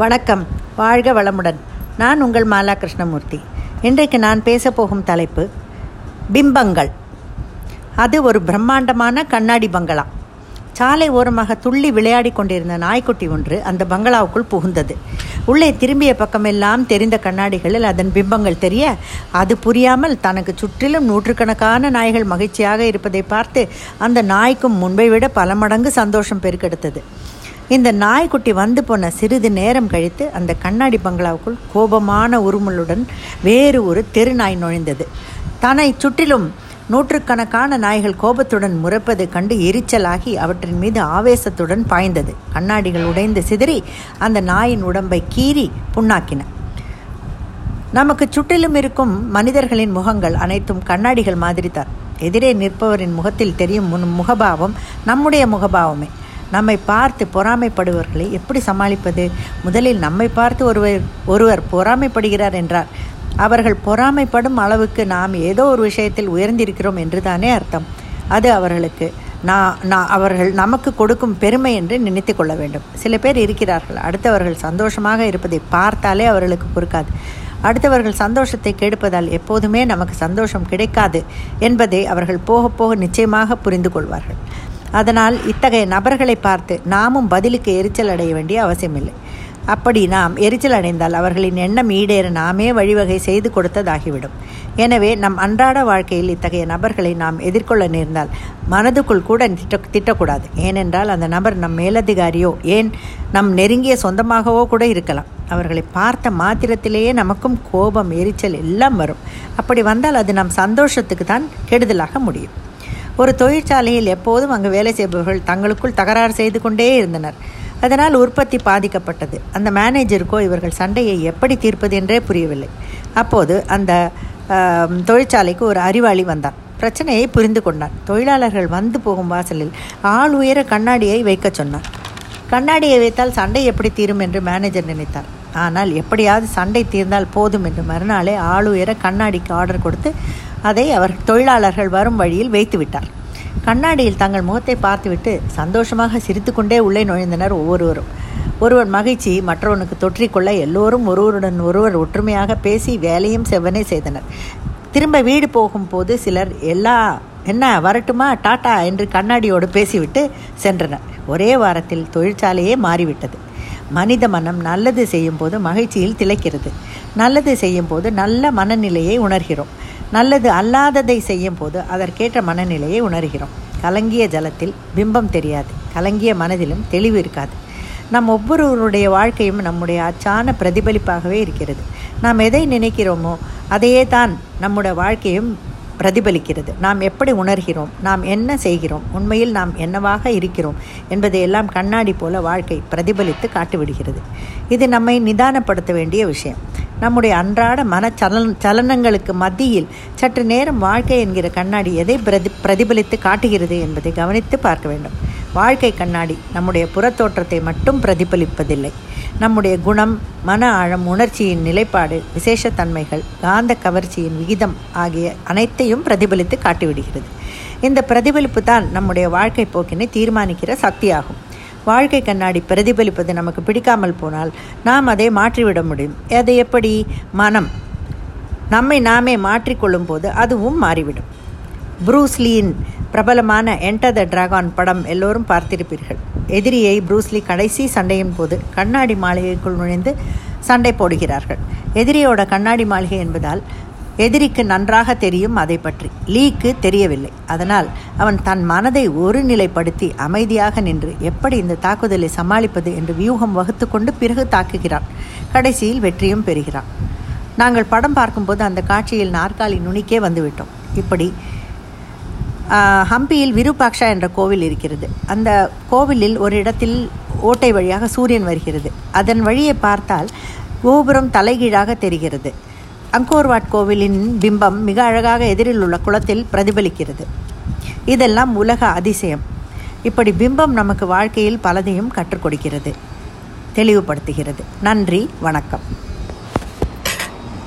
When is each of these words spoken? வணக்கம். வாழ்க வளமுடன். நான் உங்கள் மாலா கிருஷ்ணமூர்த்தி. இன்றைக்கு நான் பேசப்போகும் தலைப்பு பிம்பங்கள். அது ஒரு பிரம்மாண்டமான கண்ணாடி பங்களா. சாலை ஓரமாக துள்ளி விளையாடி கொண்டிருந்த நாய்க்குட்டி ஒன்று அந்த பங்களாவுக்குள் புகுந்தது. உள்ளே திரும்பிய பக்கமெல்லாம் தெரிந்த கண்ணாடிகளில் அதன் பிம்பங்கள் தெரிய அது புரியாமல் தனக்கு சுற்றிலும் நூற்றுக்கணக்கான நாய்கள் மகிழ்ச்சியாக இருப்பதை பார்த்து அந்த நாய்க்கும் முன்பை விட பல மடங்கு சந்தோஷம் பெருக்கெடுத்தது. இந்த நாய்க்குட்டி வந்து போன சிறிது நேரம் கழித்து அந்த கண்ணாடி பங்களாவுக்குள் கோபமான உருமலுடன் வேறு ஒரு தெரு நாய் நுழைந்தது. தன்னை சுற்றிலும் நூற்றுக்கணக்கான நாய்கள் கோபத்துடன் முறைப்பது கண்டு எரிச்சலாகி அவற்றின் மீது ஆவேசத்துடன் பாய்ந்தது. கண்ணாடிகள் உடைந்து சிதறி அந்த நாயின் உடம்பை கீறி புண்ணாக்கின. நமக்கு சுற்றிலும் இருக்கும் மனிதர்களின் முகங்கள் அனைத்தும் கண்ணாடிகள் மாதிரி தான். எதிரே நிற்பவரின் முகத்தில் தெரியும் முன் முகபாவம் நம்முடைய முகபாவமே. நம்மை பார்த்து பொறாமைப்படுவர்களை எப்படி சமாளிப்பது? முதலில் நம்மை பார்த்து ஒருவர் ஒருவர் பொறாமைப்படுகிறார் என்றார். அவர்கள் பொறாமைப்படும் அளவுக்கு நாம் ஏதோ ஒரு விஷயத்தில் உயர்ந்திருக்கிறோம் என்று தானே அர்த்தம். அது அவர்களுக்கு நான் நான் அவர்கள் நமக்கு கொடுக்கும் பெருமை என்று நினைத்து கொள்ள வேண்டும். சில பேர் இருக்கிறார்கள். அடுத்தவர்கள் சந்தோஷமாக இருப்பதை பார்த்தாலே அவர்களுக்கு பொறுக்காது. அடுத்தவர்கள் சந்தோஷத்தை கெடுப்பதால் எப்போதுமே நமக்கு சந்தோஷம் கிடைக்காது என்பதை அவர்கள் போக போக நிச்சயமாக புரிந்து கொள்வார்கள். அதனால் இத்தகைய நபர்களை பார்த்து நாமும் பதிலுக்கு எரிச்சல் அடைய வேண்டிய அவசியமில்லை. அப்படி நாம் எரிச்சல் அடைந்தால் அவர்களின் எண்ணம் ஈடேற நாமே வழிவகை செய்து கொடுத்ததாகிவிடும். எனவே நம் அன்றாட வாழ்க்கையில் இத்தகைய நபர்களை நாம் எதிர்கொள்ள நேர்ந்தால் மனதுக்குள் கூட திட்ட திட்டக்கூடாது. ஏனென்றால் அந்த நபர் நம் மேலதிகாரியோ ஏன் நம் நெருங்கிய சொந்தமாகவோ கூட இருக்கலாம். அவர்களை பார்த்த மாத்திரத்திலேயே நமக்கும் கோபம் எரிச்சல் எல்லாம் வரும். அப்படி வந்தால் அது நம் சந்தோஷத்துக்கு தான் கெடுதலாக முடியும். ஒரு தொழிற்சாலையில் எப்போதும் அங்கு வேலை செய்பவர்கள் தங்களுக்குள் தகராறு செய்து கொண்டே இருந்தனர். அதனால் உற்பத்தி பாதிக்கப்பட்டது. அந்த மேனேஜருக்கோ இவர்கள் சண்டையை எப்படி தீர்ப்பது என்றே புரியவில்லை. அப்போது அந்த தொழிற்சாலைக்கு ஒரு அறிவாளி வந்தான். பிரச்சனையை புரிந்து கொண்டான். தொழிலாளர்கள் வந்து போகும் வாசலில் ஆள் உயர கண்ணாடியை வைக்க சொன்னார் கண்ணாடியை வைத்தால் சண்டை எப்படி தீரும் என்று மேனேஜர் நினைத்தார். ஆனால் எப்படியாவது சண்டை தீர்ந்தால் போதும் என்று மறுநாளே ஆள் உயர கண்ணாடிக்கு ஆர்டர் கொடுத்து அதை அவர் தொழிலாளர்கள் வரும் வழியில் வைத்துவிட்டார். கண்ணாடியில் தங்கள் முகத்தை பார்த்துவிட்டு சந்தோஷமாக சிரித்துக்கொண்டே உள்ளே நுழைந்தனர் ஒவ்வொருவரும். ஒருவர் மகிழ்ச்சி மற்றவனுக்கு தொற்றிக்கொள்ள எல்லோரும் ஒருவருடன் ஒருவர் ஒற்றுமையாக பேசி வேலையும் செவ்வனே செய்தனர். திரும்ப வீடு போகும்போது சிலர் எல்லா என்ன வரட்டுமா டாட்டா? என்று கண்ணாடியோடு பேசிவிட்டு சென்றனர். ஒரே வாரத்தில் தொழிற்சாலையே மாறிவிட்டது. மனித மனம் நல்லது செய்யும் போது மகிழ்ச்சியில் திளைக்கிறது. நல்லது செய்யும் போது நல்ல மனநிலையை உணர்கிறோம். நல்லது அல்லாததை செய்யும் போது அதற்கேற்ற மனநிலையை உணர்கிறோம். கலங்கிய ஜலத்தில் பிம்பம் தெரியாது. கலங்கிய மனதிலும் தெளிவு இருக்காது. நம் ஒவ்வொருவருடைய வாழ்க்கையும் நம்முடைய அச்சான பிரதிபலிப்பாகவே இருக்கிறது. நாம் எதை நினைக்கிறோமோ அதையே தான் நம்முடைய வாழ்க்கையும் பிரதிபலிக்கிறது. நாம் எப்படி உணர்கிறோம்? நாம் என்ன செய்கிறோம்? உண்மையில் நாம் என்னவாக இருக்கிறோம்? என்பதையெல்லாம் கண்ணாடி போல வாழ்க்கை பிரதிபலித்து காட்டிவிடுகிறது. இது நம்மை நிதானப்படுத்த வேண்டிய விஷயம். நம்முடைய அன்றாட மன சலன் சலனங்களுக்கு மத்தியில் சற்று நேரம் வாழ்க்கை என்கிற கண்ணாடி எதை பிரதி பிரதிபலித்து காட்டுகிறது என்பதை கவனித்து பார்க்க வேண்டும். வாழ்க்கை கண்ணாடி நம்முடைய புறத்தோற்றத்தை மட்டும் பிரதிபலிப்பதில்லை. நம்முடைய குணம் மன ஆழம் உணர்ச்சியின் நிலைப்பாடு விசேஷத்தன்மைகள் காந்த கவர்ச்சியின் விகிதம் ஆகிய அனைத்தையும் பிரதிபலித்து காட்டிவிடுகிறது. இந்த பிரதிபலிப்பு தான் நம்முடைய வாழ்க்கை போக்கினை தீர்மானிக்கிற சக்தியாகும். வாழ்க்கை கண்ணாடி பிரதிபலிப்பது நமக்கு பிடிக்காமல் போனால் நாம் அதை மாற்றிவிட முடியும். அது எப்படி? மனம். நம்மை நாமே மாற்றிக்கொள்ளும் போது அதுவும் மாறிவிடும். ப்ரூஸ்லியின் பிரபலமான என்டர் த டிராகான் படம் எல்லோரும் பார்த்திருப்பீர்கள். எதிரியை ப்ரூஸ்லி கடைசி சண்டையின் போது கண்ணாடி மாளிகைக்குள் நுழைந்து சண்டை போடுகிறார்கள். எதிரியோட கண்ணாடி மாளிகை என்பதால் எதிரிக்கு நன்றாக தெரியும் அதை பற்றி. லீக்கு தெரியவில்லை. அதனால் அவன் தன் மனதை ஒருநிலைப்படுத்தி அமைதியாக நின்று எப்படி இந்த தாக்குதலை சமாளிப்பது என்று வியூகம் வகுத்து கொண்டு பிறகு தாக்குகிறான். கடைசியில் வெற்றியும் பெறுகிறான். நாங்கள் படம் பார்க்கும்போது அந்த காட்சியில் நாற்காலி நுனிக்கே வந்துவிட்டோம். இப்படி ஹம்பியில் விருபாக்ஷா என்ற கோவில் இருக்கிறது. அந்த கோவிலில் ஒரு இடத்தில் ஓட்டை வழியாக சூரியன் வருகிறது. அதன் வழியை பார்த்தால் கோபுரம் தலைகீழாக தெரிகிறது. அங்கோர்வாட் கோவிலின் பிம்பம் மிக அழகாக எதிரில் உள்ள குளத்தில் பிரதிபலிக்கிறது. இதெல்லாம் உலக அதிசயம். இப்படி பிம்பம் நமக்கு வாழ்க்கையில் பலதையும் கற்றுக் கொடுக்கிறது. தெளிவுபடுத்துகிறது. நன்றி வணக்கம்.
வணக்கம். 0.00 0.46
வாழ்க 0.76 1.12
வளமுடன். 1.12 1.56
நான் 1.98 2.22
உங்கள் 2.22 2.46
மாலா 2.48 2.74
கிருஷ்ணமூர்த்தி. 2.74 3.40
இன்றைக்கு 3.82 4.18
நான் 4.18 4.42
பேசப்போகும் 4.42 5.02
தலைப்பு 5.04 5.48
பிம்பங்கள். 6.32 6.90
அது 7.96 8.22
ஒரு 8.22 8.42
பிரம்மாண்டமான 8.42 9.24
கண்ணாடி 9.24 9.68
பங்களா. 9.68 10.04
சாலை 10.72 11.08
ஓரமாக 11.08 11.54
துள்ளி 11.54 11.90
விளையாடி 11.90 12.30
கொண்டிருந்த 12.30 12.76
நாய்க்குட்டி 12.76 13.28
ஒன்று 13.28 13.62
அந்த 13.62 13.84
பங்களாவுக்குள் 13.84 14.50
புகுந்தது. 14.50 14.96
உள்ளே 15.44 15.76
திரும்பிய 15.76 16.14
பக்கமெல்லாம் 16.16 16.86
தெரிந்த 16.86 17.18
கண்ணாடிகளில் 17.22 17.88
அதன் 17.92 18.12
பிம்பங்கள் 18.14 18.62
தெரிய 18.66 18.94
அது 19.30 19.56
புரியாமல் 19.56 20.20
தனக்கு 20.20 20.54
சுற்றிலும் 20.56 21.04
நூற்றுக்கணக்கான 21.04 21.90
நாய்கள் 21.90 22.30
மகிழ்ச்சியாக 22.34 22.84
இருப்பதை 22.84 23.22
பார்த்து 23.22 23.68
அந்த 23.98 24.22
நாய்க்கும் 24.22 24.78
முன்பை 24.84 25.08
விட 25.08 25.28
பல 25.28 25.54
மடங்கு 25.54 25.90
சந்தோஷம் 25.90 26.42
பெருக்கெடுத்தது. 26.42 27.02
இந்த 27.68 27.92
நாய்க்குட்டி 27.92 28.52
வந்து 28.52 28.84
போன 28.84 29.10
சிறிது 29.10 29.50
நேரம் 29.50 29.86
கழித்து 29.86 30.30
அந்த 30.32 30.54
கண்ணாடி 30.54 30.98
பங்களாவுக்குள் 31.04 31.58
கோபமான 31.74 32.38
உருமலுடன் 32.38 33.02
வேறு 33.42 33.86
ஒரு 33.86 34.04
தெரு 34.10 34.34
நாய் 34.34 34.56
நுழைந்தது. 34.62 35.04
தன்னை 35.60 35.94
சுற்றிலும் 35.98 36.46
நூற்றுக்கணக்கான 36.88 37.76
நாய்கள் 37.76 38.16
கோபத்துடன் 38.16 38.76
முறைப்பது 38.78 39.28
கண்டு 39.28 39.54
எரிச்சலாகி 39.56 40.34
அவற்றின் 40.34 40.78
மீது 40.78 41.00
ஆவேசத்துடன் 41.02 41.84
பாய்ந்தது. 41.86 42.34
கண்ணாடிகள் 42.52 43.04
உடைந்து 43.04 43.42
சிதறி 43.42 43.82
அந்த 44.18 44.40
நாயின் 44.40 44.82
உடம்பை 44.82 45.22
கீறி 45.34 45.70
புண்ணாக்கின. 45.96 46.44
நமக்கு 47.92 48.26
சுற்றிலும் 48.30 48.74
இருக்கும் 48.74 49.30
மனிதர்களின் 49.30 49.90
முகங்கள் 49.90 50.34
அனைத்தும் 50.34 50.82
கண்ணாடிகள் 50.82 51.42
மாதிரி 51.44 51.68
தான். 51.68 51.92
எதிரே 52.18 52.52
நிற்பவரின் 52.54 53.14
முகத்தில் 53.14 53.54
தெரியும் 53.56 53.88
முன் 53.88 54.08
முகபாவம் 54.20 54.74
நம்முடைய 55.04 55.46
முகபாவமே. 55.46 56.08
நம்மை 56.50 56.76
பார்த்து 56.90 57.24
பொறாமைப்படுவர்களை 57.34 58.26
எப்படி 58.30 58.60
சமாளிப்பது? 58.60 59.24
முதலில் 59.64 60.04
நம்மை 60.06 60.28
பார்த்து 60.28 60.64
ஒருவர் 60.64 61.06
ஒருவர் 61.26 61.62
பொறாமைப்படுகிறார் 61.72 62.56
என்றார். 62.62 62.90
அவர்கள் 63.36 63.76
பொறாமைப்படும் 63.86 64.60
அளவுக்கு 64.64 65.02
நாம் 65.06 65.34
ஏதோ 65.50 65.64
ஒரு 65.64 65.82
விஷயத்தில் 65.82 66.32
உயர்ந்திருக்கிறோம் 66.36 67.00
என்று 67.04 67.20
தானே 67.22 67.50
அர்த்தம். 67.50 67.88
அது 68.28 68.48
அவர்களுக்கு 68.52 69.06
நான் 69.42 69.74
நான் 69.82 70.08
அவர்கள் 70.08 70.50
நமக்கு 70.52 70.90
கொடுக்கும் 70.94 71.34
பெருமை 71.38 71.72
என்று 71.74 71.96
நினைத்து 71.98 72.32
கொள்ள 72.34 72.52
வேண்டும். 72.54 72.86
சில 72.94 73.18
பேர் 73.18 73.36
இருக்கிறார்கள். 73.36 73.98
அடுத்தவர்கள் 74.06 74.56
சந்தோஷமாக 74.66 75.26
இருப்பதை 75.26 75.60
பார்த்தாலே 75.76 76.24
அவர்களுக்கு 76.24 76.66
பொறுக்காது. 76.74 77.12
அடுத்தவர்கள் 77.62 78.20
சந்தோஷத்தை 78.24 78.72
கெடுப்பதால் 78.74 79.28
எப்போதுமே 79.38 79.80
நமக்கு 79.84 80.14
சந்தோஷம் 80.24 80.66
கிடைக்காது 80.66 81.20
என்பதை 81.58 82.00
அவர்கள் 82.06 82.40
போக 82.44 82.68
போக 82.80 82.94
நிச்சயமாக 83.04 83.56
புரிந்து 83.56 83.90
கொள்வார்கள். 83.90 84.40
அதனால் 85.00 85.36
இத்தகைய 85.52 85.86
நபர்களை 85.94 86.36
பார்த்து 86.48 86.80
நாமும் 86.94 87.30
பதிலுக்கு 87.34 87.72
எரிச்சல் 87.80 88.12
அடைய 88.14 88.32
வேண்டிய 88.34 88.58
அவசியமில்லை. 88.66 89.14
அப்படி 89.74 90.02
நாம் 90.14 90.34
எரிச்சல் 90.46 90.76
அடைந்தால் 90.76 91.16
அவர்களின் 91.18 91.58
எண்ணம் 91.64 91.90
ஈடேற 91.96 92.26
நாமே 92.38 92.68
வழிவகை 92.78 93.18
செய்து 93.26 93.48
கொடுத்ததாகிவிடும். 93.56 94.36
எனவே 94.84 95.10
நம் 95.22 95.36
அன்றாட 95.44 95.78
வாழ்க்கையில் 95.88 96.32
இத்தகைய 96.34 96.64
நபர்களை 96.72 97.12
நாம் 97.22 97.38
எதிர்கொள்ள 97.48 97.86
நேர்ந்தால் 97.94 98.30
மனதுக்குள் 98.72 99.26
கூட 99.30 99.48
திட்ட 99.48 99.80
திட்டக்கூடாது. 99.94 100.46
ஏனென்றால் 100.68 101.12
அந்த 101.14 101.26
நபர் 101.34 101.56
நம் 101.64 101.76
மேலதிகாரியோ 101.80 102.52
ஏன் 102.76 102.90
நம் 103.36 103.50
நெருங்கிய 103.58 103.96
சொந்தமாகவோ 104.04 104.62
கூட 104.72 104.86
இருக்கலாம். 104.94 105.28
அவர்களை 105.48 105.82
பார்த்த 105.98 106.30
மாத்திரத்திலேயே 106.40 107.12
நமக்கும் 107.20 107.58
கோபம் 107.72 108.10
எரிச்சல் 108.20 108.60
எல்லாம் 108.62 108.96
வரும். 108.96 109.22
அப்படி 109.56 109.82
வந்தால் 109.82 110.20
அது 110.22 110.32
நம் 110.40 110.56
சந்தோஷத்துக்கு 110.62 111.24
தான் 111.24 111.46
கெடுதலாக 111.70 112.18
முடியும். 112.18 112.56
ஒரு 113.22 113.32
தொழிற்சாலையில் 113.40 114.12
எப்போதும் 114.16 114.52
அங்கு 114.54 114.70
வேலை 114.76 114.92
செய்பவர்கள் 114.98 115.46
தங்களுக்குள் 115.50 115.98
தகராறு 116.00 116.34
செய்து 116.40 116.58
கொண்டே 116.64 116.88
இருந்தனர். 117.00 117.36
அதனால் 117.84 118.14
உற்பத்தி 118.22 118.58
பாதிக்கப்பட்டது. 118.68 119.36
அந்த 119.56 119.68
மேனேஜருக்கோ 119.78 120.38
இவர்கள் 120.46 120.78
சண்டையை 120.80 121.16
எப்படி 121.30 121.54
தீர்ப்பது 121.64 121.94
என்றே 122.00 122.18
புரியவில்லை. 122.28 122.68
அப்போது 123.22 123.54
அந்த 123.76 123.92
தொழிற்சாலைக்கு 125.08 125.64
ஒரு 125.70 125.80
அறிவாளி 125.88 126.24
வந்தான். 126.32 126.58
பிரச்சனையை 126.80 127.24
புரிந்து 127.36 127.60
கொண்டான். 127.66 127.94
தொழிலாளர்கள் 128.08 128.68
வந்து 128.76 128.98
போகும் 129.06 129.32
வாசலில் 129.34 129.72
ஆள் 130.16 130.34
உயர 130.40 130.58
கண்ணாடியை 130.72 131.18
வைக்க 131.28 131.48
சொன்னார் 131.60 131.88
கண்ணாடியை 132.52 132.98
வைத்தால் 133.02 133.36
சண்டை 133.38 133.62
எப்படி 133.70 133.88
தீரும் 133.96 134.22
என்று 134.26 134.40
மேனேஜர் 134.48 134.90
நினைத்தார். 134.90 135.28
ஆனால் 135.64 135.90
எப்படியாவது 136.00 136.46
சண்டை 136.58 136.82
தீர்ந்தால் 136.92 137.32
போதும் 137.36 137.66
என்று 137.68 137.82
மறுநாளே 137.90 138.34
ஆள் 138.52 138.68
உயர 138.72 138.90
கண்ணாடிக்கு 139.04 139.52
ஆர்டர் 139.58 139.84
கொடுத்து 139.86 140.10
அதை 140.62 140.92
அவர் 140.92 141.12
தொழிலாளர்கள் 141.24 141.88
வரும் 141.88 142.16
வழியில் 142.16 142.52
வைத்துவிட்டார். 142.52 143.08
கண்ணாடியில் 143.64 144.16
தங்கள் 144.16 144.42
முகத்தை 144.42 144.76
பார்த்துவிட்டு 144.76 145.40
சந்தோஷமாக 145.46 146.18
சிரித்துக்கொண்டே 146.18 146.78
உள்ளே 146.78 147.04
நுழைந்தனர் 147.04 147.50
ஒவ்வொருவரும். 147.50 148.26
ஒருவர் 148.60 148.86
மகிழ்ச்சி 148.86 149.42
மற்றவனுக்கு 149.46 149.96
தொற்றிக்கொள்ள 150.00 150.58
எல்லோரும் 150.58 151.06
ஒருவருடன் 151.06 151.60
ஒருவர் 151.60 151.96
ஒற்றுமையாக 151.96 152.54
பேசி 152.54 152.98
வேலையும் 152.98 153.46
செவ்வனே 153.50 153.80
செய்தனர். 153.80 154.22
திரும்ப 154.92 155.20
வீடு 155.20 155.48
போகும்போது 155.48 156.18
சிலர் 156.18 156.58
எல்லா 156.58 157.20
என்ன 157.44 157.80
வரட்டுமா 157.80 158.34
டாட்டா? 158.34 158.84
என்று 158.84 159.08
கண்ணாடியோடு 159.12 159.66
பேசிவிட்டு 159.66 160.30
சென்றனர். 160.62 161.04
ஒரே 161.26 161.56
வாரத்தில் 161.56 162.06
தொழிற்சாலையே 162.12 162.76
மாறிவிட்டது. 162.76 163.38
மனித 163.90 164.28
மனம் 164.28 164.60
நல்லது 164.60 165.06
செய்யும் 165.06 165.36
போது 165.36 165.58
மகிழ்ச்சியில் 165.58 166.16
திளைக்கிறது. 166.18 166.70
நல்லது 167.16 167.56
செய்யும் 167.56 167.86
போது 167.86 168.12
நல்ல 168.12 168.50
மனநிலையை 168.50 169.20
உணர்கிறோம். 169.20 169.77
நல்லது 170.12 170.50
அல்லாததை 170.50 171.18
செய்யும் 171.18 171.56
போது 171.58 171.80
அதற்கேற்ற 171.80 172.42
மனநிலையை 172.42 173.02
உணர்கிறோம். 173.02 173.54
கலங்கிய 173.80 174.28
ஜலத்தில் 174.28 174.74
பிம்பம் 174.96 175.30
தெரியாது. 175.30 175.66
கலங்கிய 175.92 176.34
மனதிலும் 176.34 176.84
தெளிவு 176.90 177.18
இருக்காது. 177.18 177.50
நம் 178.10 178.28
ஒவ்வொருவருடைய 178.28 179.10
வாழ்க்கையும் 179.10 179.60
நம்முடைய 179.60 179.98
அச்சான 180.02 180.54
பிரதிபலிப்பாகவே 180.60 181.38
இருக்கிறது. 181.44 181.82
நாம் 182.20 182.38
எதை 182.38 182.68
நினைக்கிறோமோ 182.68 183.36
அதையே 183.68 184.06
தான் 184.06 184.38
நம்முடைய 184.60 184.96
வாழ்க்கையும் 184.96 185.58
பிரதிபலிக்கிறது. 185.98 186.72
நாம் 186.80 187.00
எப்படி 187.00 187.32
உணர்கிறோம்? 187.32 187.88
நாம் 188.02 188.22
என்ன 188.22 188.56
செய்கிறோம்? 188.56 189.02
உண்மையில் 189.12 189.50
நாம் 189.50 189.76
என்னவாக 189.76 190.30
இருக்கிறோம்? 190.30 190.74
என்பதையெல்லாம் 191.08 191.66
கண்ணாடி 191.66 192.12
போல 192.12 192.40
வாழ்க்கை 192.40 192.82
பிரதிபலித்து 192.90 193.48
காட்டிவிடுகிறது. 193.54 194.20
இது 194.68 194.88
நம்மை 194.88 195.22
நிதானப்படுத்த 195.22 195.92
வேண்டிய 195.92 196.26
விஷயம். 196.26 196.56
நம்முடைய 197.00 197.36
அன்றாட 197.36 197.84
மன 197.84 198.12
சலன் 198.20 198.54
சலனங்களுக்கு 198.60 199.32
மத்தியில் 199.32 199.86
சற்று 200.14 200.44
நேரம் 200.44 200.78
வாழ்க்கை 200.78 201.20
என்கிற 201.20 201.48
கண்ணாடி 201.48 201.94
எதை 201.94 202.18
பிரதி 202.18 202.50
பிரதிபலித்து 202.64 203.18
காட்டுகிறது 203.18 203.80
என்பதை 203.80 204.12
கவனித்து 204.12 204.58
பார்க்க 204.58 204.88
வேண்டும். 204.88 205.27
வாழ்க்கை 205.52 205.94
கண்ணாடி 205.94 206.38
நம்முடைய 206.52 206.86
புறத்தோற்றத்தை 206.94 207.62
மட்டும் 207.62 208.02
பிரதிபலிப்பதில்லை. 208.02 208.92
நம்முடைய 209.38 209.78
குணம் 209.78 210.20
மன 210.44 210.72
ஆழம் 210.72 211.06
உணர்ச்சியின் 211.06 211.62
நிலைப்பாடு 211.62 212.22
விசேஷத்தன்மைகள் 212.36 213.22
காந்த 213.40 213.76
கவர்ச்சியின் 213.84 214.36
விகிதம் 214.38 214.76
ஆகிய 214.92 215.34
அனைத்தையும் 215.44 216.04
பிரதிபலித்து 216.04 216.58
காட்டிவிடுகிறது. 216.62 217.28
இந்த 217.80 218.02
பிரதிபலிப்பு 218.02 218.62
தான் 218.62 218.90
நம்முடைய 218.90 219.28
வாழ்க்கை 219.28 219.66
போக்கினை 219.74 220.08
தீர்மானிக்கிற 220.12 220.76
சக்தியாகும். 220.82 221.40
வாழ்க்கை 221.84 222.22
கண்ணாடி 222.22 222.62
பிரதிபலிப்பது 222.68 223.32
நமக்கு 223.32 223.62
பிடிக்காமல் 223.62 224.18
போனால் 224.20 224.52
நாம் 224.84 225.06
அதை 225.06 225.30
மாற்றிவிட 225.30 225.82
முடியும். 225.82 226.16
அது 226.28 226.56
எப்படி? 226.56 227.06
மனம். 227.32 227.68
நம்மை 228.70 229.00
நாமே 229.00 229.36
மாற்றிக்கொள்ளும் 229.36 230.06
போது 230.06 230.30
அதுவும் 230.30 230.78
மாறிவிடும். 230.78 231.46
ப்ரூஸ்லியின் 232.06 232.74
பிரபலமான 233.12 233.74
என்டர் 233.88 234.16
த 234.18 234.22
டிராகான் 234.32 234.70
படம் 234.78 235.02
எல்லோரும் 235.12 235.48
பார்த்திருப்பீர்கள். 235.50 236.20
எதிரியை 236.58 236.94
ப்ரூஸ்லி 237.08 237.40
கடைசி 237.50 237.84
சண்டையின் 237.94 238.34
போது 238.38 238.56
கண்ணாடி 238.76 239.14
மாளிகைக்குள் 239.24 239.78
நுழைந்து 239.80 240.12
சண்டை 240.68 240.92
போடுகிறார்கள். 240.98 241.60
எதிரியோட 242.00 242.40
கண்ணாடி 242.54 242.84
மாளிகை 242.92 243.18
என்பதால் 243.26 243.62
எதிரிக்கு 244.26 244.62
நன்றாக 244.70 245.14
தெரியும் 245.24 245.58
அதை 245.62 245.76
பற்றி. 245.78 246.08
லீக்கு 246.34 246.70
தெரியவில்லை. 246.84 247.32
அதனால் 247.54 247.88
அவன் 248.22 248.38
தன் 248.48 248.64
மனதை 248.70 249.04
ஒருநிலைப்படுத்தி 249.24 250.08
அமைதியாக 250.26 250.80
நின்று 250.80 251.12
எப்படி 251.30 251.56
இந்த 251.64 251.80
தாக்குதலை 251.84 252.30
சமாளிப்பது 252.38 252.92
என்று 253.00 253.14
வியூகம் 253.20 253.56
வகுத்து 253.58 253.86
கொண்டு 253.88 254.12
பிறகு 254.22 254.44
தாக்குகிறான். 254.56 255.06
கடைசியில் 255.52 256.02
வெற்றியும் 256.06 256.46
பெறுகிறான். 256.48 256.88
நாங்கள் 257.60 257.90
படம் 257.92 258.16
பார்க்கும்போது 258.18 258.62
அந்த 258.64 258.80
காட்சியில் 258.90 259.36
நாற்காலி 259.38 259.78
நுனிக்கே 259.86 260.18
வந்துவிட்டோம். 260.26 260.74
இப்படி 261.02 261.28
ஹம்பியில் 263.10 263.52
விருபாக்ஷா 263.52 264.08
என்ற 264.08 264.28
கோவில் 264.28 264.62
இருக்கிறது. 264.62 265.08
அந்த 265.26 265.70
கோவிலில் 265.90 266.36
ஒரு 266.36 266.56
இடத்தில் 266.56 267.10
ஓட்டை 267.40 267.72
வழியாக 267.72 268.08
சூரியன் 268.08 268.44
வருகிறது. 268.44 268.92
அதன் 269.10 269.40
வழியை 269.40 269.74
பார்த்தால் 269.74 270.28
கோபுரம் 270.82 271.30
தலைகீழாக 271.30 271.94
தெரிகிறது. 271.94 272.52
அங்கோர்வாட் 273.12 273.68
கோவிலின் 273.68 274.38
பிம்பம் 274.40 274.78
மிக 274.78 275.04
அழகாக 275.04 275.44
எதிரில் 275.44 275.80
உள்ள 275.80 275.98
குளத்தில் 275.98 276.46
பிரதிபலிக்கிறது. 276.52 277.24
இதெல்லாம் 278.04 278.56
உலக 278.56 278.86
அதிசயம். 278.86 279.40
இப்படி 280.02 280.30
பிம்பம் 280.30 280.66
நமக்கு 280.66 281.06
வாழ்க்கையில் 281.06 281.60
பலதையும் 281.64 282.06
கற்றுக் 282.06 282.42
கொடுக்கிறது. 282.42 282.92
தெளிவுபடுத்துகிறது. 283.74 284.62
நன்றி 284.82 285.30
வணக்கம். 285.40 286.07